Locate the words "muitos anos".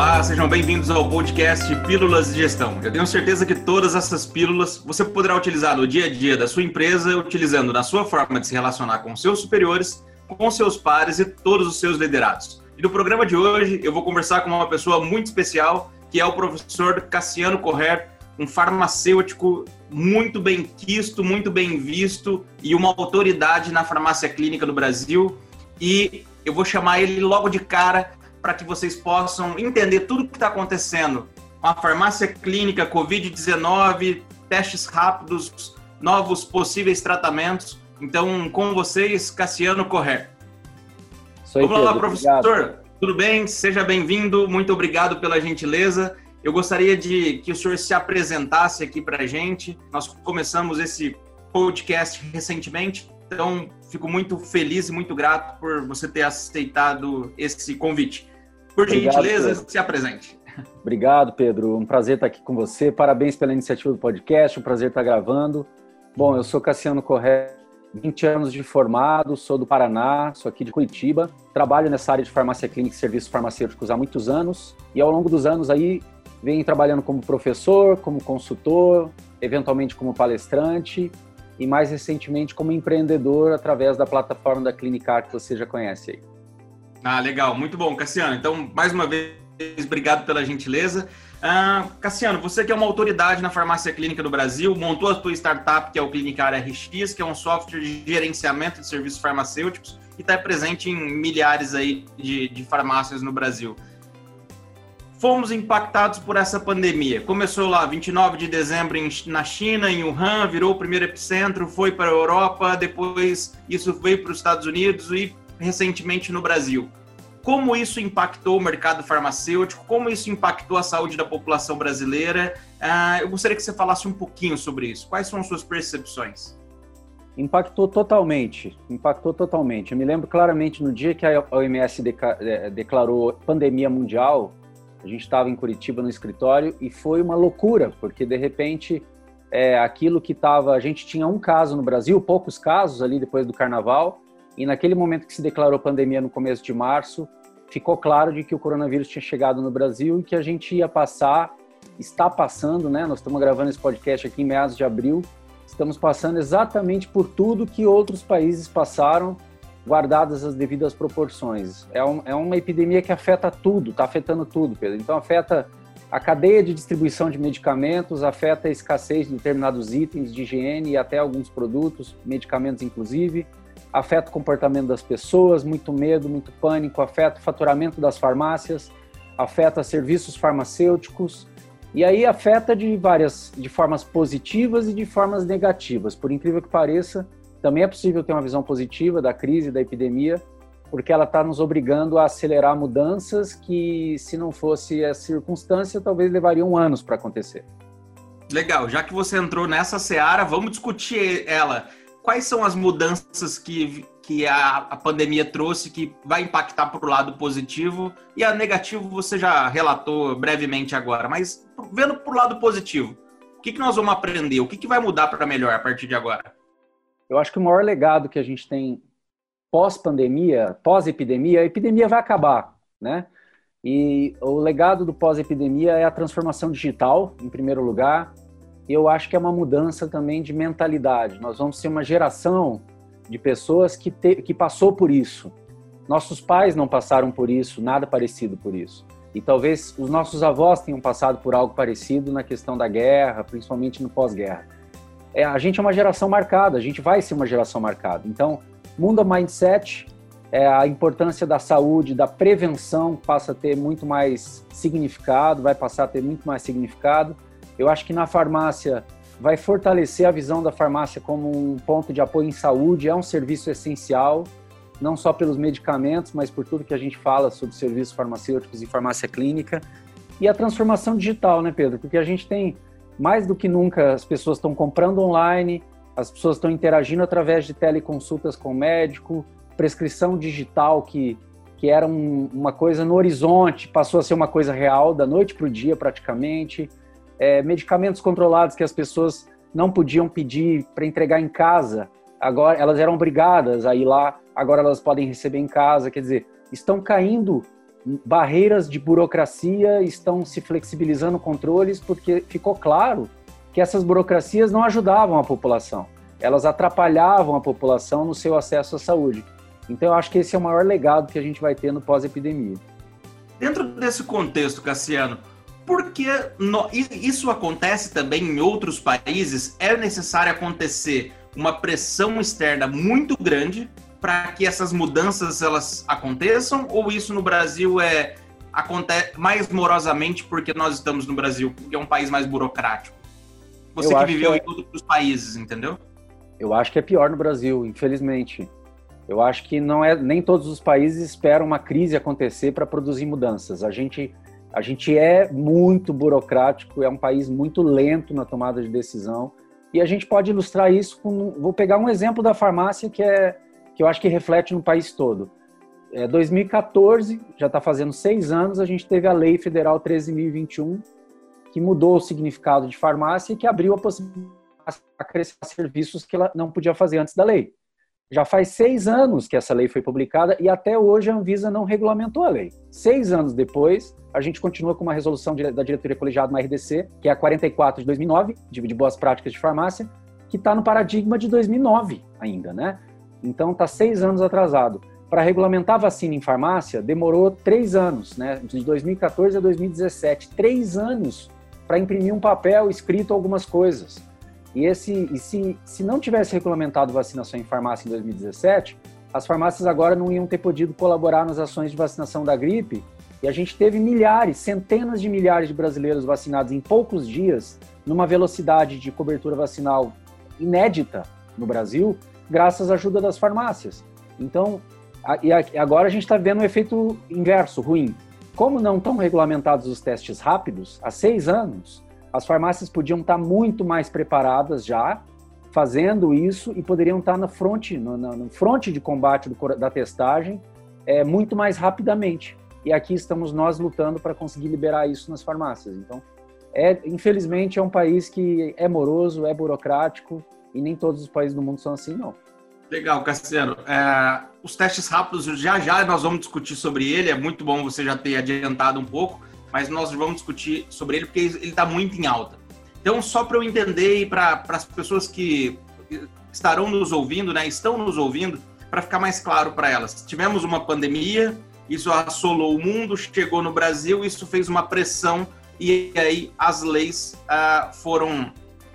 73.96-74.76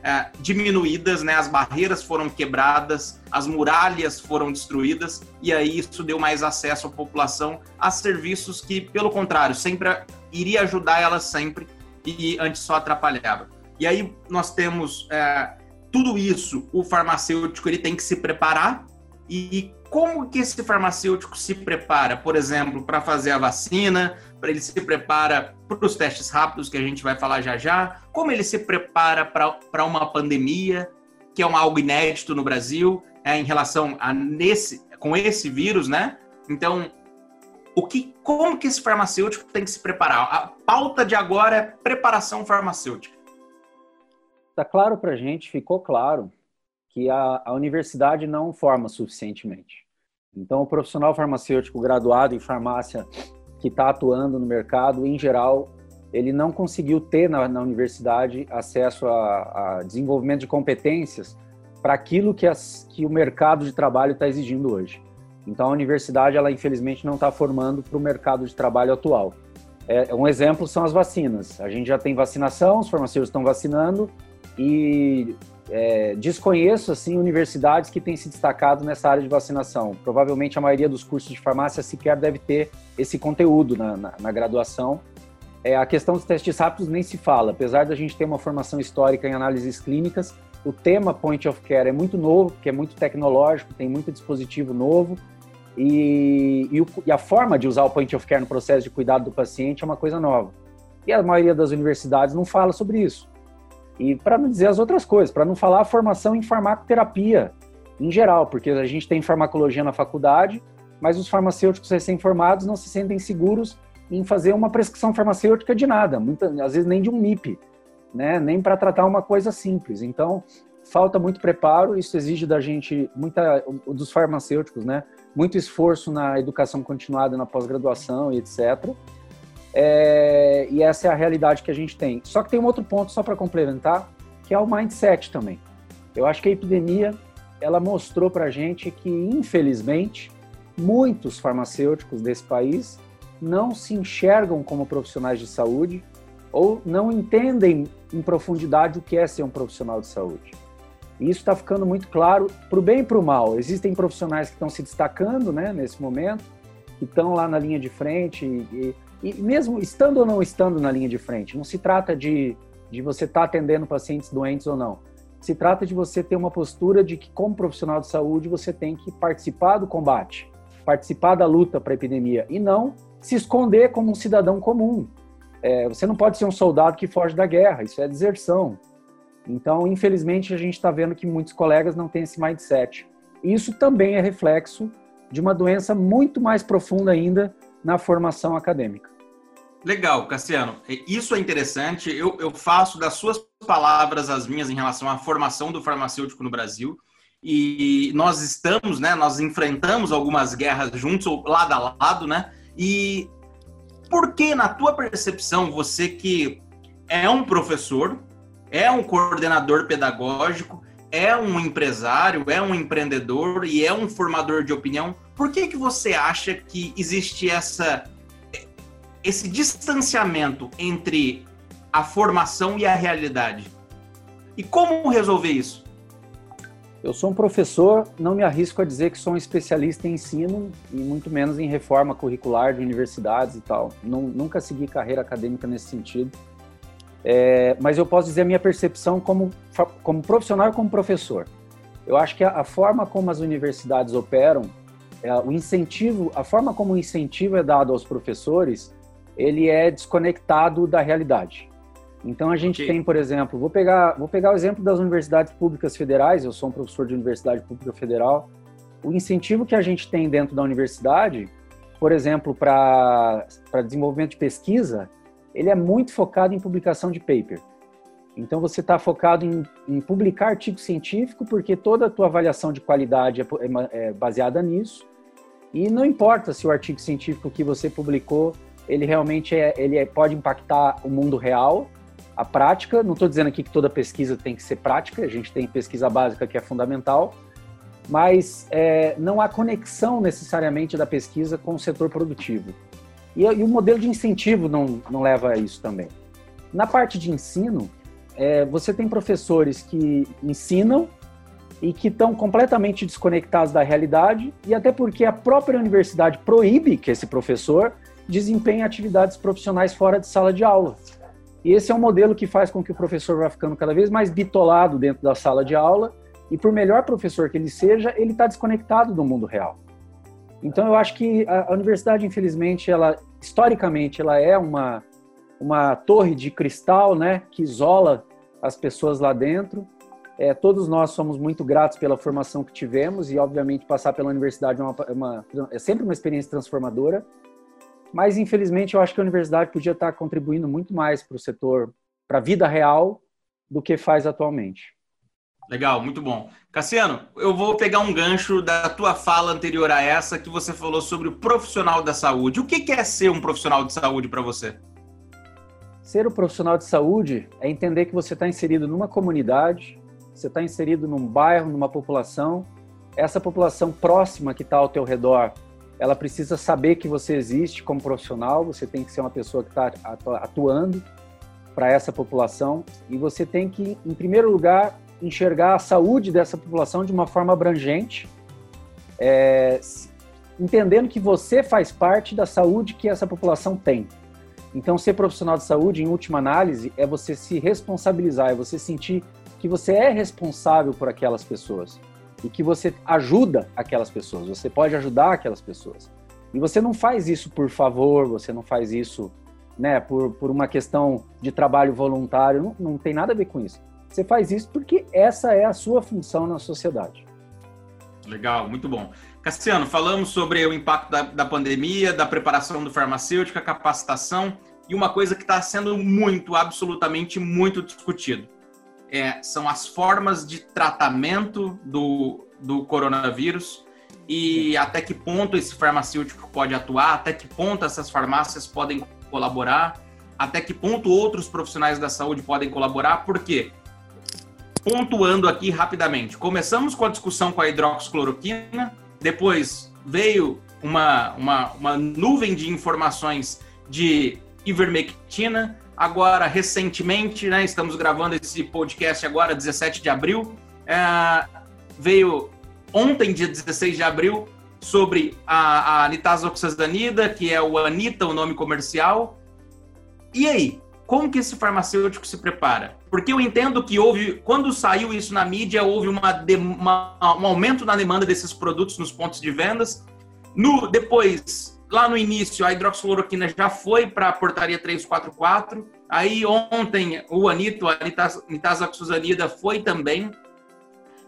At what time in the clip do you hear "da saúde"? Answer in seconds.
352.03-352.59, 382.35-382.93, 431.99-432.41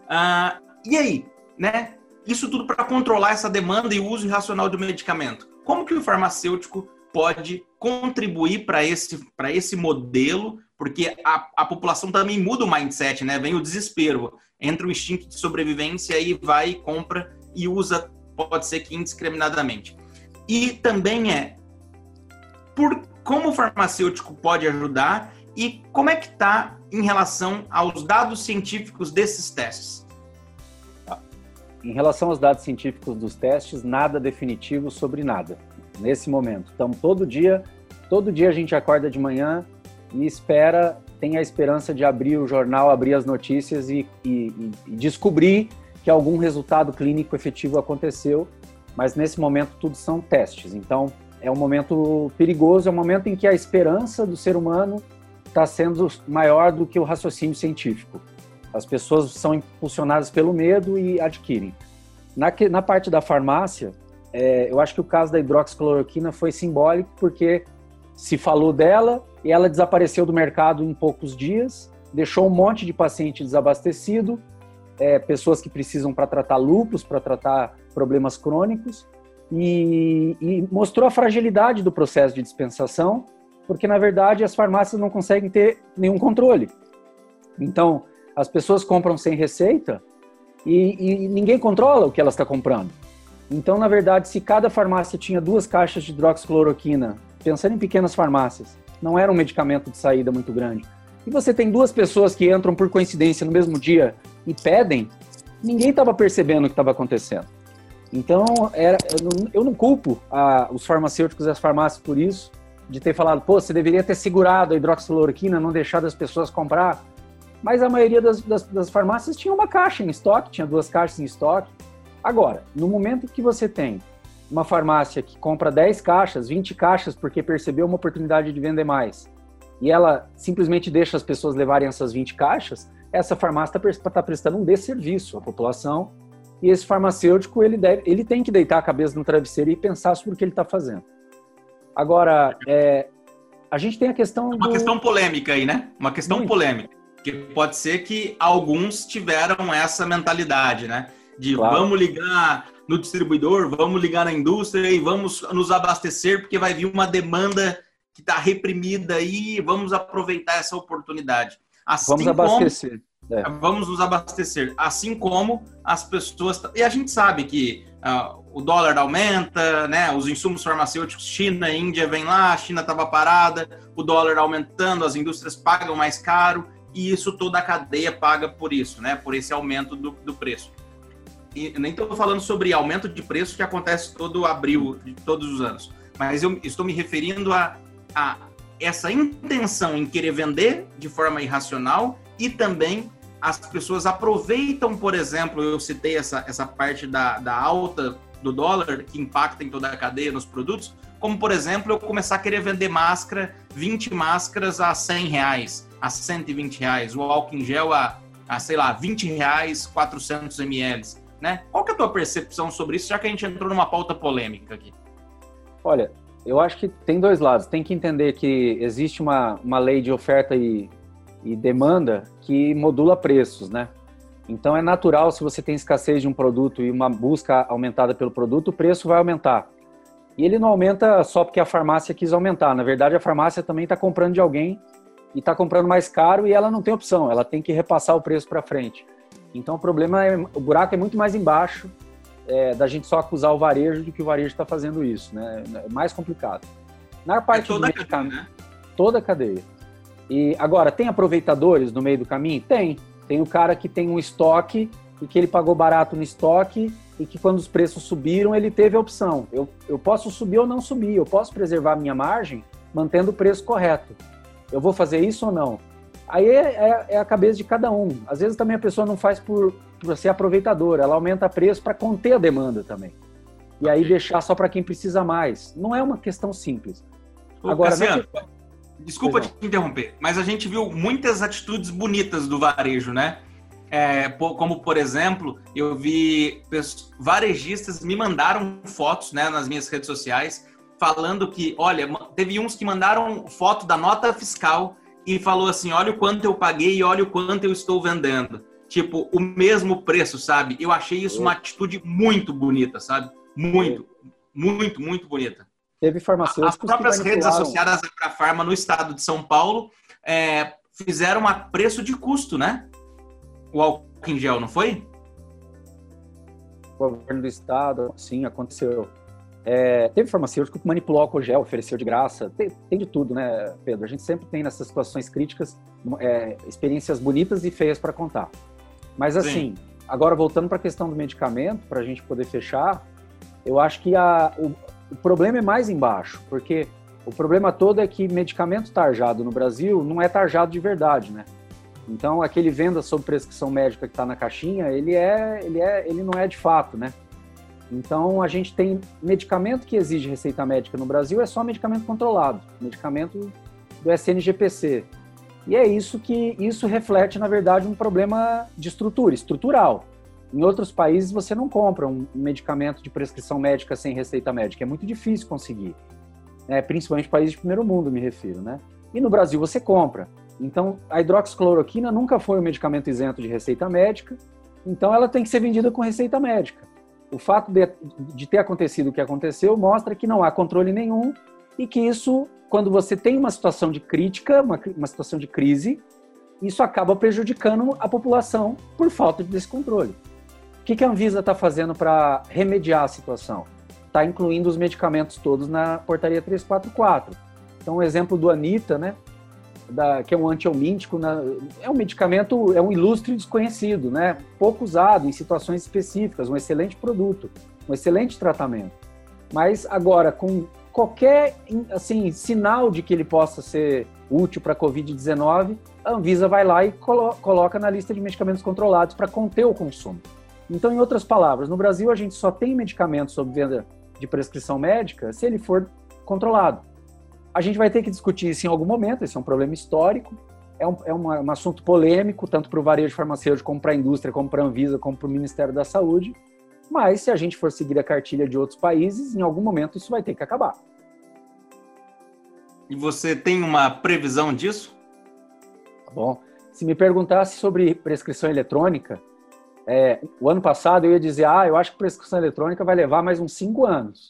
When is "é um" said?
51.40-51.54, 52.88-52.94, 400.32-400.48, 401.82-401.94, 402.72-402.90, 429.36-429.42, 430.78-430.96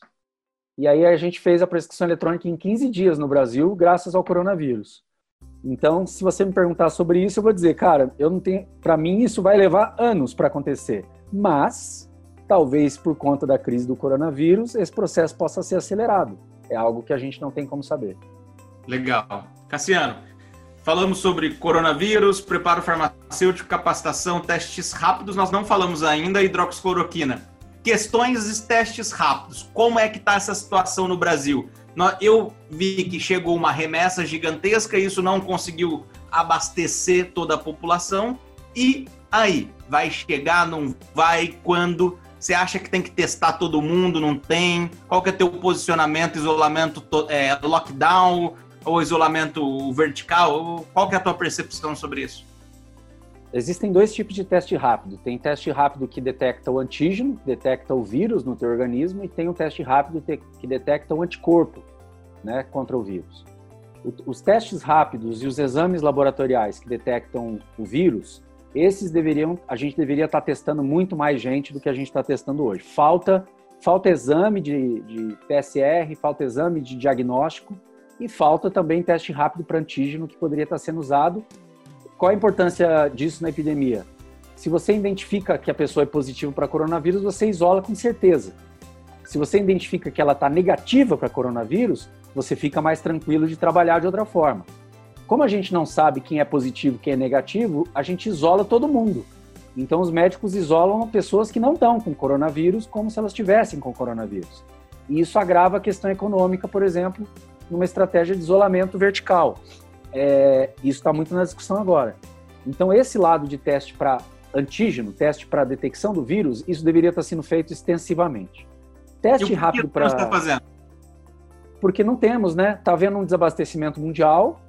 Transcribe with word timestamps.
E 0.79 0.87
aí 0.87 1.05
a 1.05 1.17
gente 1.17 1.41
fez 1.41 1.61
a 1.61 1.67
prescrição 1.67 2.07
eletrônica 2.07 2.49
em 2.49 2.57
15 2.57 2.89
dias 2.89 3.19
no 3.19 3.27
Brasil, 3.27 3.75
graças 3.75 4.15
ao 4.15 4.23
coronavírus. 4.23 5.03
Então, 5.65 6.07
se 6.07 6.23
você 6.23 6.45
me 6.45 6.53
perguntar 6.53 6.91
sobre 6.91 7.25
isso, 7.25 7.41
eu 7.41 7.43
vou 7.43 7.53
dizer, 7.53 7.75
cara, 7.75 8.15
eu 8.17 8.31
não 8.31 8.39
tenho, 8.39 8.69
para 8.81 8.97
mim 8.97 9.23
isso 9.23 9.43
vai 9.43 9.57
levar 9.57 9.97
anos 9.99 10.33
para 10.33 10.47
acontecer. 10.47 11.05
Mas 11.33 12.09
talvez 12.47 12.97
por 12.97 13.17
conta 13.17 13.45
da 13.45 13.59
crise 13.59 13.85
do 13.85 13.97
coronavírus, 13.97 14.77
esse 14.77 14.93
processo 14.93 15.37
possa 15.37 15.61
ser 15.61 15.75
acelerado. 15.75 16.39
É 16.71 16.77
algo 16.77 17.03
que 17.03 17.13
a 17.13 17.19
gente 17.19 17.41
não 17.41 17.51
tem 17.51 17.67
como 17.67 17.83
saber. 17.83 18.17
Legal. 18.87 19.49
Cassiano, 19.69 20.23
falamos 20.89 21.19
sobre 21.19 21.51
coronavírus, 21.51 22.41
preparo 22.41 22.81
farmacêutico, 22.81 23.69
capacitação, 23.69 24.41
testes 24.41 24.91
rápidos, 24.93 25.37
nós 25.37 25.51
não 25.51 25.63
falamos 25.63 26.03
ainda 26.03 26.43
hidroxicloroquina 26.43 27.47
questões 27.85 28.59
e 28.59 28.67
testes 28.67 29.13
rápidos. 29.13 29.69
Como 29.75 29.99
é 29.99 30.09
que 30.09 30.17
está 30.17 30.37
essa 30.37 30.55
situação 30.55 31.07
no 31.07 31.17
Brasil? 31.17 31.69
Eu 32.23 32.55
vi 32.71 33.05
que 33.05 33.21
chegou 33.21 33.55
uma 33.55 33.71
remessa 33.71 34.25
gigantesca, 34.25 34.99
isso 34.99 35.21
não 35.21 35.41
conseguiu 35.41 36.07
abastecer 36.33 37.33
toda 37.35 37.57
a 37.57 37.59
população. 37.59 38.39
E 38.75 39.07
aí, 39.31 39.71
vai 39.91 40.11
chegar, 40.11 40.67
não 40.67 40.95
vai, 41.15 41.55
quando? 41.63 42.19
Você 42.41 42.55
acha 42.55 42.79
que 42.79 42.89
tem 42.89 43.03
que 43.03 43.11
testar 43.11 43.55
todo 43.55 43.83
mundo? 43.83 44.21
Não 44.21 44.37
tem? 44.37 44.91
Qual 45.07 45.21
que 45.21 45.29
é 45.29 45.33
teu 45.33 45.51
posicionamento? 45.51 46.37
Isolamento, 46.37 47.05
é, 47.29 47.59
lockdown 47.63 48.55
ou 48.89 49.03
isolamento 49.03 49.93
vertical? 49.93 50.85
Qual 50.93 51.09
que 51.09 51.15
é 51.15 51.19
a 51.19 51.21
tua 51.21 51.35
percepção 51.35 51.95
sobre 51.95 52.23
isso? 52.23 52.45
Existem 53.53 53.91
dois 53.91 54.15
tipos 54.15 54.35
de 54.35 54.45
teste 54.45 54.77
rápido. 54.77 55.19
Tem 55.19 55.39
teste 55.39 55.71
rápido 55.71 56.07
que 56.07 56.21
detecta 56.21 56.71
o 56.71 56.79
antígeno, 56.79 57.37
que 57.37 57.47
detecta 57.47 57.95
o 57.95 58.03
vírus 58.03 58.45
no 58.45 58.55
teu 58.55 58.69
organismo, 58.69 59.25
e 59.25 59.29
tem 59.29 59.49
o 59.49 59.55
teste 59.55 59.83
rápido 59.83 60.23
que 60.59 60.67
detecta 60.67 61.15
o 61.15 61.23
anticorpo 61.23 61.83
né, 62.45 62.63
contra 62.63 62.97
o 62.97 63.03
vírus. 63.03 63.45
Os 64.27 64.41
testes 64.41 64.83
rápidos 64.83 65.43
e 65.43 65.47
os 65.47 65.59
exames 65.59 66.03
laboratoriais 66.03 66.79
que 66.79 66.89
detectam 66.89 67.59
o 67.79 67.85
vírus, 67.85 68.43
esses 68.75 69.11
deveriam, 69.11 69.59
a 69.67 69.77
gente 69.77 69.97
deveria 69.97 70.27
estar 70.27 70.41
testando 70.41 70.85
muito 70.85 71.17
mais 71.17 71.41
gente 71.41 71.73
do 71.73 71.81
que 71.81 71.89
a 71.89 71.93
gente 71.93 72.07
está 72.07 72.23
testando 72.23 72.65
hoje. 72.65 72.83
Falta, 72.83 73.47
falta 73.81 74.11
exame 74.11 74.61
de, 74.61 75.01
de 75.01 75.37
PSR, 75.49 76.15
falta 76.17 76.45
exame 76.45 76.81
de 76.81 76.97
diagnóstico 76.97 77.75
e 78.21 78.29
falta 78.29 78.71
também 78.71 79.03
teste 79.03 79.33
rápido 79.33 79.65
para 79.65 79.79
antígeno 79.79 80.29
que 80.29 80.37
poderia 80.37 80.65
estar 80.65 80.79
sendo 80.79 81.01
usado 81.01 81.45
qual 82.19 82.33
a 82.33 82.35
importância 82.35 83.09
disso 83.15 83.45
na 83.45 83.49
epidemia? 83.49 84.05
Se 84.57 84.69
você 84.69 84.93
identifica 84.93 85.57
que 85.57 85.71
a 85.71 85.75
pessoa 85.75 86.03
é 86.03 86.07
positiva 86.07 86.51
para 86.51 86.67
coronavírus, 86.67 87.23
você 87.23 87.49
isola 87.49 87.81
com 87.81 87.95
certeza. 87.95 88.55
Se 89.25 89.39
você 89.39 89.59
identifica 89.59 90.11
que 90.11 90.21
ela 90.21 90.33
está 90.33 90.49
negativa 90.49 91.17
para 91.17 91.29
coronavírus, 91.29 92.09
você 92.35 92.57
fica 92.57 92.83
mais 92.83 93.01
tranquilo 93.01 93.47
de 93.47 93.57
trabalhar 93.57 94.01
de 94.01 94.07
outra 94.07 94.25
forma. 94.25 94.67
Como 95.29 95.45
a 95.45 95.49
gente 95.49 95.73
não 95.73 95.87
sabe 95.87 96.21
quem 96.21 96.41
é 96.41 96.45
positivo, 96.45 96.99
quem 96.99 97.13
é 97.13 97.17
negativo, 97.17 97.87
a 97.95 98.03
gente 98.03 98.29
isola 98.29 98.65
todo 98.65 98.89
mundo. 98.89 99.25
Então 99.77 100.01
os 100.01 100.11
médicos 100.11 100.57
isolam 100.57 101.07
pessoas 101.07 101.53
que 101.53 101.61
não 101.61 101.75
estão 101.75 102.01
com 102.01 102.13
coronavírus 102.13 102.85
como 102.85 103.13
se 103.13 103.19
elas 103.21 103.31
estivessem 103.31 103.79
com 103.79 103.93
coronavírus. 103.93 104.65
E 105.09 105.21
isso 105.21 105.39
agrava 105.39 105.77
a 105.77 105.81
questão 105.81 106.11
econômica, 106.11 106.67
por 106.67 106.83
exemplo, 106.83 107.29
numa 107.71 107.85
estratégia 107.85 108.35
de 108.35 108.41
isolamento 108.41 108.99
vertical. 108.99 109.59
É, 110.13 110.71
isso 110.83 110.99
está 110.99 111.13
muito 111.13 111.35
na 111.35 111.45
discussão 111.45 111.79
agora. 111.79 112.17
Então 112.67 112.93
esse 112.93 113.19
lado 113.19 113.47
de 113.47 113.59
teste 113.59 113.95
para 113.95 114.19
antígeno, 114.55 115.13
teste 115.13 115.47
para 115.47 115.65
detecção 115.65 116.13
do 116.13 116.23
vírus, 116.23 116.65
isso 116.67 116.85
deveria 116.85 117.11
estar 117.11 117.23
sendo 117.23 117.43
feito 117.43 117.73
extensivamente. 117.73 118.67
Teste 119.21 119.53
rápido 119.55 119.89
para. 119.89 120.07
está 120.07 120.29
fazendo? 120.29 120.63
Porque 121.81 122.03
não 122.03 122.17
temos, 122.17 122.55
né? 122.55 122.77
Está 122.79 122.93
havendo 122.93 123.19
um 123.19 123.25
desabastecimento 123.25 124.01
mundial. 124.01 124.61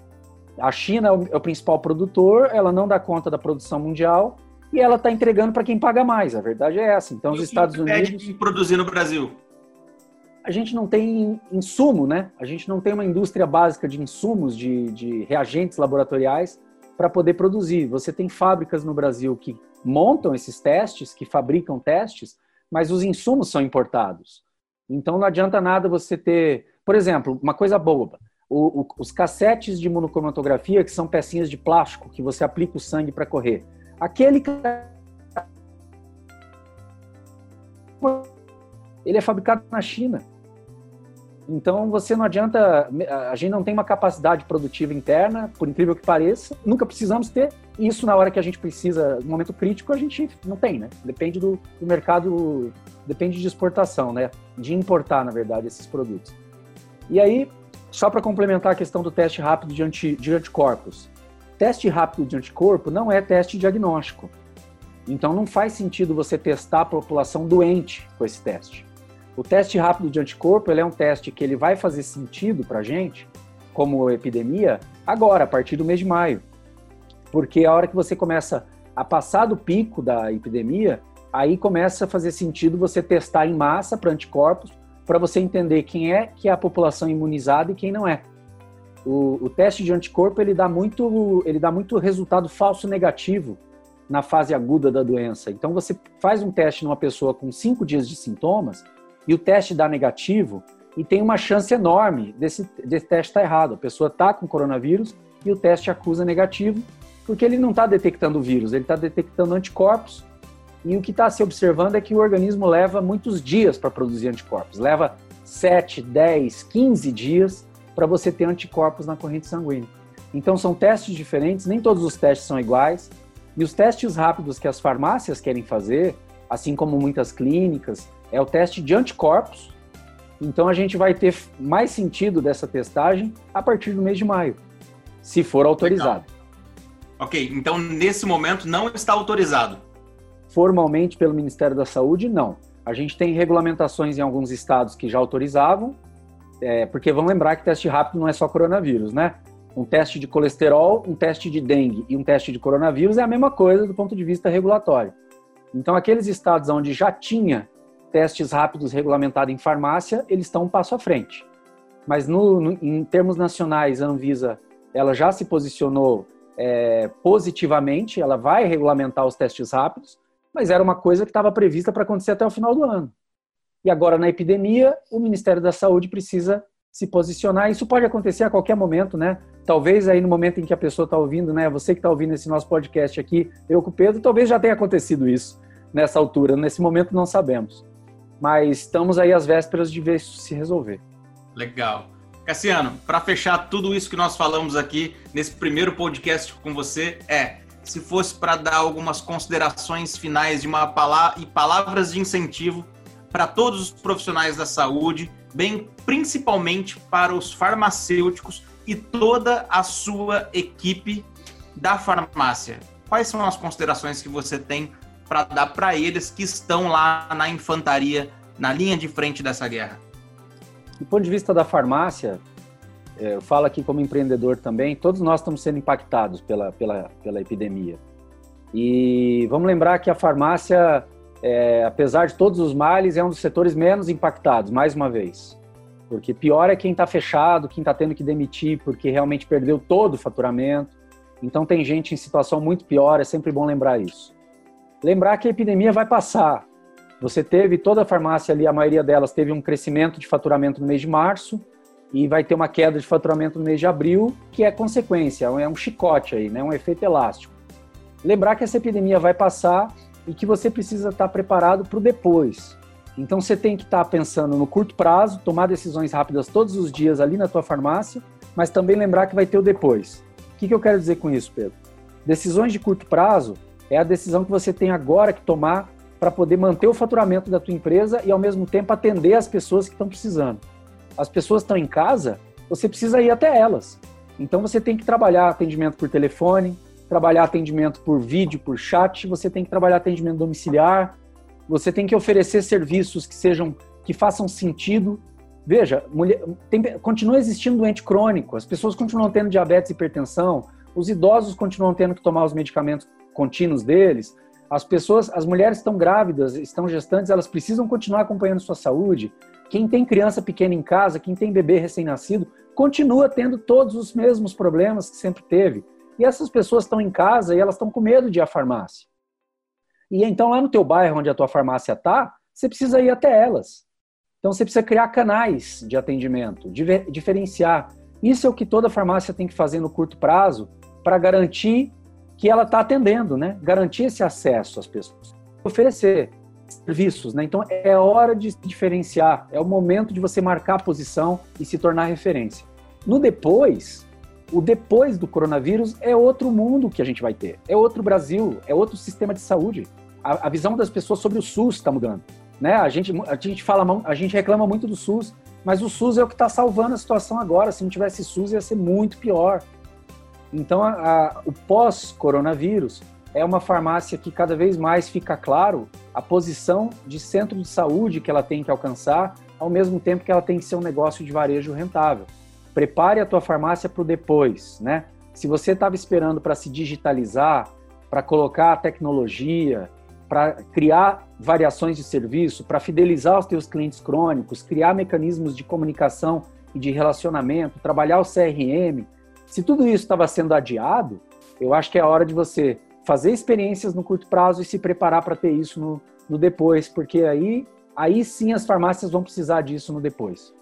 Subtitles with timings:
[0.60, 4.38] A China é o, é o principal produtor, ela não dá conta da produção mundial
[4.74, 6.36] e ela está entregando para quem paga mais.
[6.36, 7.14] A verdade é essa.
[7.14, 8.34] Então, os Estados Unidos.
[8.34, 9.32] produzir no Brasil?
[10.50, 12.32] A gente não tem insumo, né?
[12.40, 16.60] A gente não tem uma indústria básica de insumos, de, de reagentes laboratoriais
[16.98, 17.86] para poder produzir.
[17.86, 22.36] Você tem fábricas no Brasil que montam esses testes, que fabricam testes,
[22.72, 24.42] mas os insumos são importados.
[24.90, 28.18] Então não adianta nada você ter, por exemplo, uma coisa boba,
[28.50, 32.80] o, o, os cassetes de monocromatografia, que são pecinhas de plástico que você aplica o
[32.80, 33.64] sangue para correr.
[34.00, 34.42] Aquele
[39.06, 40.24] ele é fabricado na China.
[41.52, 42.88] Então você não adianta,
[43.32, 47.50] a gente não tem uma capacidade produtiva interna, por incrível que pareça, nunca precisamos ter.
[47.78, 50.90] Isso na hora que a gente precisa, no momento crítico, a gente não tem, né?
[51.04, 52.72] Depende do, do mercado,
[53.08, 54.30] depende de exportação, né?
[54.56, 56.32] De importar, na verdade, esses produtos.
[57.10, 57.50] E aí,
[57.90, 61.10] só para complementar a questão do teste rápido de, anti, de anticorpos.
[61.58, 64.30] Teste rápido de anticorpo não é teste diagnóstico.
[65.08, 68.86] Então não faz sentido você testar a população doente com esse teste.
[69.36, 72.84] O teste rápido de anticorpo é um teste que ele vai fazer sentido para a
[72.84, 73.28] gente,
[73.74, 76.42] como epidemia, agora, a partir do mês de maio.
[77.32, 78.66] Porque a hora que você começa
[78.96, 83.98] a passar do pico da epidemia, aí começa a fazer sentido você testar em massa
[83.98, 84.72] para anticorpos,
[85.06, 88.22] para você entender quem é que é a população imunizada e quem não é.
[89.06, 93.58] O, o, teste de anticorpo ele dá muito, ele dá muito resultado falso negativo
[94.10, 95.50] na fase aguda da doença.
[95.50, 98.84] Então você faz um teste numa pessoa com cinco dias de sintomas
[99.30, 100.64] e o teste dá negativo,
[100.98, 103.76] e tem uma chance enorme desse, desse teste estar tá errado.
[103.76, 105.16] A pessoa está com coronavírus
[105.46, 106.82] e o teste acusa negativo,
[107.28, 110.26] porque ele não está detectando o vírus, ele está detectando anticorpos.
[110.84, 114.30] E o que está se observando é que o organismo leva muitos dias para produzir
[114.30, 119.88] anticorpos leva 7, 10, 15 dias para você ter anticorpos na corrente sanguínea.
[120.34, 123.12] Então são testes diferentes, nem todos os testes são iguais.
[123.56, 126.16] E os testes rápidos que as farmácias querem fazer,
[126.50, 129.74] assim como muitas clínicas, é o teste de anticorpos.
[130.42, 134.56] Então a gente vai ter mais sentido dessa testagem a partir do mês de maio,
[135.22, 136.26] se for autorizado.
[136.26, 136.40] Legal.
[137.20, 139.78] Ok, então nesse momento não está autorizado.
[140.48, 142.56] Formalmente pelo Ministério da Saúde, não.
[142.86, 145.96] A gente tem regulamentações em alguns estados que já autorizavam,
[146.62, 149.36] é, porque vamos lembrar que teste rápido não é só coronavírus, né?
[149.76, 153.28] Um teste de colesterol, um teste de dengue e um teste de coronavírus é a
[153.28, 155.14] mesma coisa do ponto de vista regulatório.
[155.74, 157.70] Então, aqueles estados onde já tinha
[158.12, 161.46] testes rápidos regulamentados em farmácia, eles estão um passo à frente.
[162.08, 164.60] Mas no, no, em termos nacionais, a Anvisa
[164.94, 166.26] ela já se posicionou
[166.58, 170.18] é, positivamente, ela vai regulamentar os testes rápidos,
[170.54, 173.12] mas era uma coisa que estava prevista para acontecer até o final do ano.
[173.86, 177.70] E agora, na epidemia, o Ministério da Saúde precisa se posicionar.
[177.70, 179.38] Isso pode acontecer a qualquer momento, né?
[179.66, 181.70] Talvez aí no momento em que a pessoa está ouvindo, né?
[181.70, 184.74] Você que está ouvindo esse nosso podcast aqui, eu com o Pedro, talvez já tenha
[184.74, 185.62] acontecido isso
[185.94, 186.58] nessa altura.
[186.58, 187.88] Nesse momento não sabemos
[188.40, 191.02] mas estamos aí às vésperas de ver isso se resolver.
[191.56, 192.10] Legal.
[192.46, 197.58] Cassiano, para fechar tudo isso que nós falamos aqui nesse primeiro podcast com você, é
[197.84, 202.86] se fosse para dar algumas considerações finais de uma palavra e palavras de incentivo
[203.32, 210.50] para todos os profissionais da saúde, bem principalmente para os farmacêuticos e toda a sua
[210.54, 211.24] equipe
[211.76, 212.80] da farmácia.
[213.08, 214.92] Quais são as considerações que você tem
[215.30, 220.00] para dar para eles que estão lá na infantaria, na linha de frente dessa guerra?
[221.00, 222.40] Do ponto de vista da farmácia,
[223.20, 227.40] é, eu falo aqui como empreendedor também, todos nós estamos sendo impactados pela, pela, pela
[227.40, 227.98] epidemia.
[228.74, 231.06] E vamos lembrar que a farmácia,
[231.44, 235.58] é, apesar de todos os males, é um dos setores menos impactados, mais uma vez.
[236.08, 240.16] Porque pior é quem está fechado, quem está tendo que demitir porque realmente perdeu todo
[240.16, 240.98] o faturamento.
[241.42, 244.34] Então tem gente em situação muito pior, é sempre bom lembrar isso.
[245.02, 246.66] Lembrar que a epidemia vai passar.
[247.22, 250.88] Você teve toda a farmácia ali, a maioria delas teve um crescimento de faturamento no
[250.88, 251.60] mês de março
[252.14, 255.68] e vai ter uma queda de faturamento no mês de abril, que é consequência, é
[255.68, 256.62] um chicote aí, né?
[256.62, 257.54] um efeito elástico.
[258.24, 259.94] lembrar que essa epidemia vai passar
[260.28, 262.78] e que você precisa estar preparado para o depois.
[263.18, 267.22] Então você tem que estar pensando no curto prazo, tomar decisões rápidas todos os dias
[267.22, 268.22] ali na tua farmácia,
[268.56, 270.24] mas também lembrar que vai ter o depois.
[270.54, 271.74] O que, que eu quero dizer com isso, Pedro?
[272.26, 273.56] Decisões de curto prazo
[273.90, 277.60] é a decisão que você tem agora que tomar para poder manter o faturamento da
[277.60, 280.60] tua empresa e ao mesmo tempo atender as pessoas que estão precisando.
[281.18, 284.00] As pessoas estão em casa, você precisa ir até elas.
[284.40, 289.50] Então você tem que trabalhar atendimento por telefone, trabalhar atendimento por vídeo, por chat, você
[289.50, 291.18] tem que trabalhar atendimento domiciliar,
[291.68, 293.76] você tem que oferecer serviços que sejam
[294.06, 295.20] que façam sentido.
[295.66, 301.10] Veja, mulher, tem, continua existindo doente crônico, as pessoas continuam tendo diabetes e hipertensão, os
[301.10, 303.08] idosos continuam tendo que tomar os medicamentos
[303.40, 304.36] contínuos deles,
[304.70, 309.32] as pessoas, as mulheres estão grávidas, estão gestantes, elas precisam continuar acompanhando sua saúde.
[309.70, 314.54] Quem tem criança pequena em casa, quem tem bebê recém-nascido, continua tendo todos os mesmos
[314.54, 315.86] problemas que sempre teve.
[316.20, 319.08] E essas pessoas estão em casa e elas estão com medo de ir à farmácia.
[320.12, 323.42] E então lá no teu bairro onde a tua farmácia está, você precisa ir até
[323.42, 323.86] elas.
[324.40, 326.70] Então você precisa criar canais de atendimento,
[327.10, 327.96] diferenciar.
[328.22, 330.70] Isso é o que toda farmácia tem que fazer no curto prazo
[331.06, 331.94] para garantir
[332.40, 333.58] que ela está atendendo, né?
[333.62, 335.36] Garantir esse acesso às pessoas.
[335.62, 336.30] Oferecer
[336.70, 337.44] serviços, né?
[337.44, 341.66] Então é hora de se diferenciar, é o momento de você marcar a posição e
[341.66, 342.66] se tornar referência.
[343.06, 344.08] No depois,
[344.54, 348.58] o depois do coronavírus é outro mundo que a gente vai ter, é outro Brasil,
[348.66, 349.86] é outro sistema de saúde.
[350.24, 352.22] A, a visão das pessoas sobre o SUS está mudando,
[352.62, 352.76] né?
[352.76, 356.24] A gente, a gente fala, a gente reclama muito do SUS, mas o SUS é
[356.24, 357.72] o que está salvando a situação agora.
[357.74, 359.62] Se não tivesse SUS, ia ser muito pior.
[360.52, 363.02] Então, a, a, o pós-coronavírus
[363.34, 368.20] é uma farmácia que cada vez mais fica claro a posição de centro de saúde
[368.20, 371.24] que ela tem que alcançar, ao mesmo tempo que ela tem que ser um negócio
[371.24, 372.26] de varejo rentável.
[372.74, 375.06] Prepare a tua farmácia para o depois, né?
[375.34, 377.70] Se você estava esperando para se digitalizar,
[378.10, 379.90] para colocar tecnologia,
[380.28, 386.44] para criar variações de serviço, para fidelizar os teus clientes crônicos, criar mecanismos de comunicação
[386.74, 389.06] e de relacionamento, trabalhar o CRM,
[389.50, 391.20] se tudo isso estava sendo adiado,
[391.60, 394.78] eu acho que é a hora de você fazer experiências no curto prazo e se
[394.78, 399.62] preparar para ter isso no, no depois, porque aí, aí sim as farmácias vão precisar
[399.62, 400.54] disso no depois.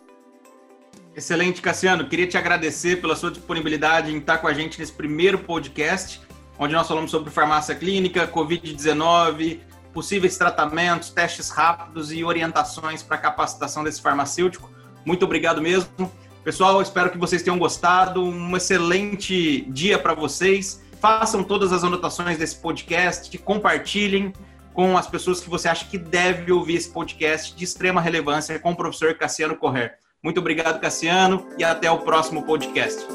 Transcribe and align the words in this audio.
Excelente, 1.16 1.62
Cassiano. 1.62 2.08
Queria 2.08 2.28
te 2.28 2.38
agradecer 2.38 3.02
pela 3.02 3.16
sua 3.16 3.32
disponibilidade 3.32 4.12
em 4.12 4.18
estar 4.18 4.38
com 4.38 4.48
a 4.48 4.54
gente 4.54 4.80
nesse 4.80 4.94
primeiro 4.94 5.40
podcast, 5.40 6.22
onde 6.58 6.74
nós 6.74 6.88
falamos 6.88 7.12
sobre 7.12 7.32
farmácia 7.32 7.76
clínica, 7.76 8.28
Covid-19, 8.28 9.60
possíveis 9.92 10.38
tratamentos, 10.38 11.10
testes 11.10 11.50
rápidos 11.50 12.12
e 12.12 12.24
orientações 12.24 13.02
para 13.02 13.18
a 13.18 13.20
capacitação 13.20 13.84
desse 13.84 14.02
farmacêutico. 14.02 14.70
Muito 15.04 15.26
obrigado 15.26 15.62
mesmo. 15.62 16.12
Pessoal, 16.48 16.82
espero 16.82 17.10
que 17.10 17.18
vocês 17.18 17.44
tenham 17.44 17.60
gostado. 17.60 18.24
Um 18.24 18.56
excelente 18.56 19.70
dia 19.70 20.00
para 20.00 20.14
vocês. 20.14 20.82
Façam 20.98 21.44
todas 21.44 21.74
as 21.74 21.84
anotações 21.84 22.38
desse 22.38 22.56
podcast, 22.56 23.38
compartilhem 23.40 24.32
com 24.74 24.98
as 24.98 25.08
pessoas 25.08 25.42
que 25.42 25.50
você 25.50 25.68
acha 25.68 25.84
que 25.84 25.98
deve 25.98 26.50
ouvir 26.54 26.76
esse 26.76 26.90
podcast 26.90 27.54
de 27.54 27.66
extrema 27.66 28.00
relevância 28.00 28.58
com 28.60 28.72
o 28.72 28.76
professor 28.78 29.14
Cassiano 29.16 29.58
Correr. 29.58 29.96
Muito 30.24 30.40
obrigado, 30.40 30.80
Cassiano, 30.80 31.46
e 31.58 31.66
até 31.66 31.92
o 31.92 31.98
próximo 31.98 32.42
podcast. 32.44 33.06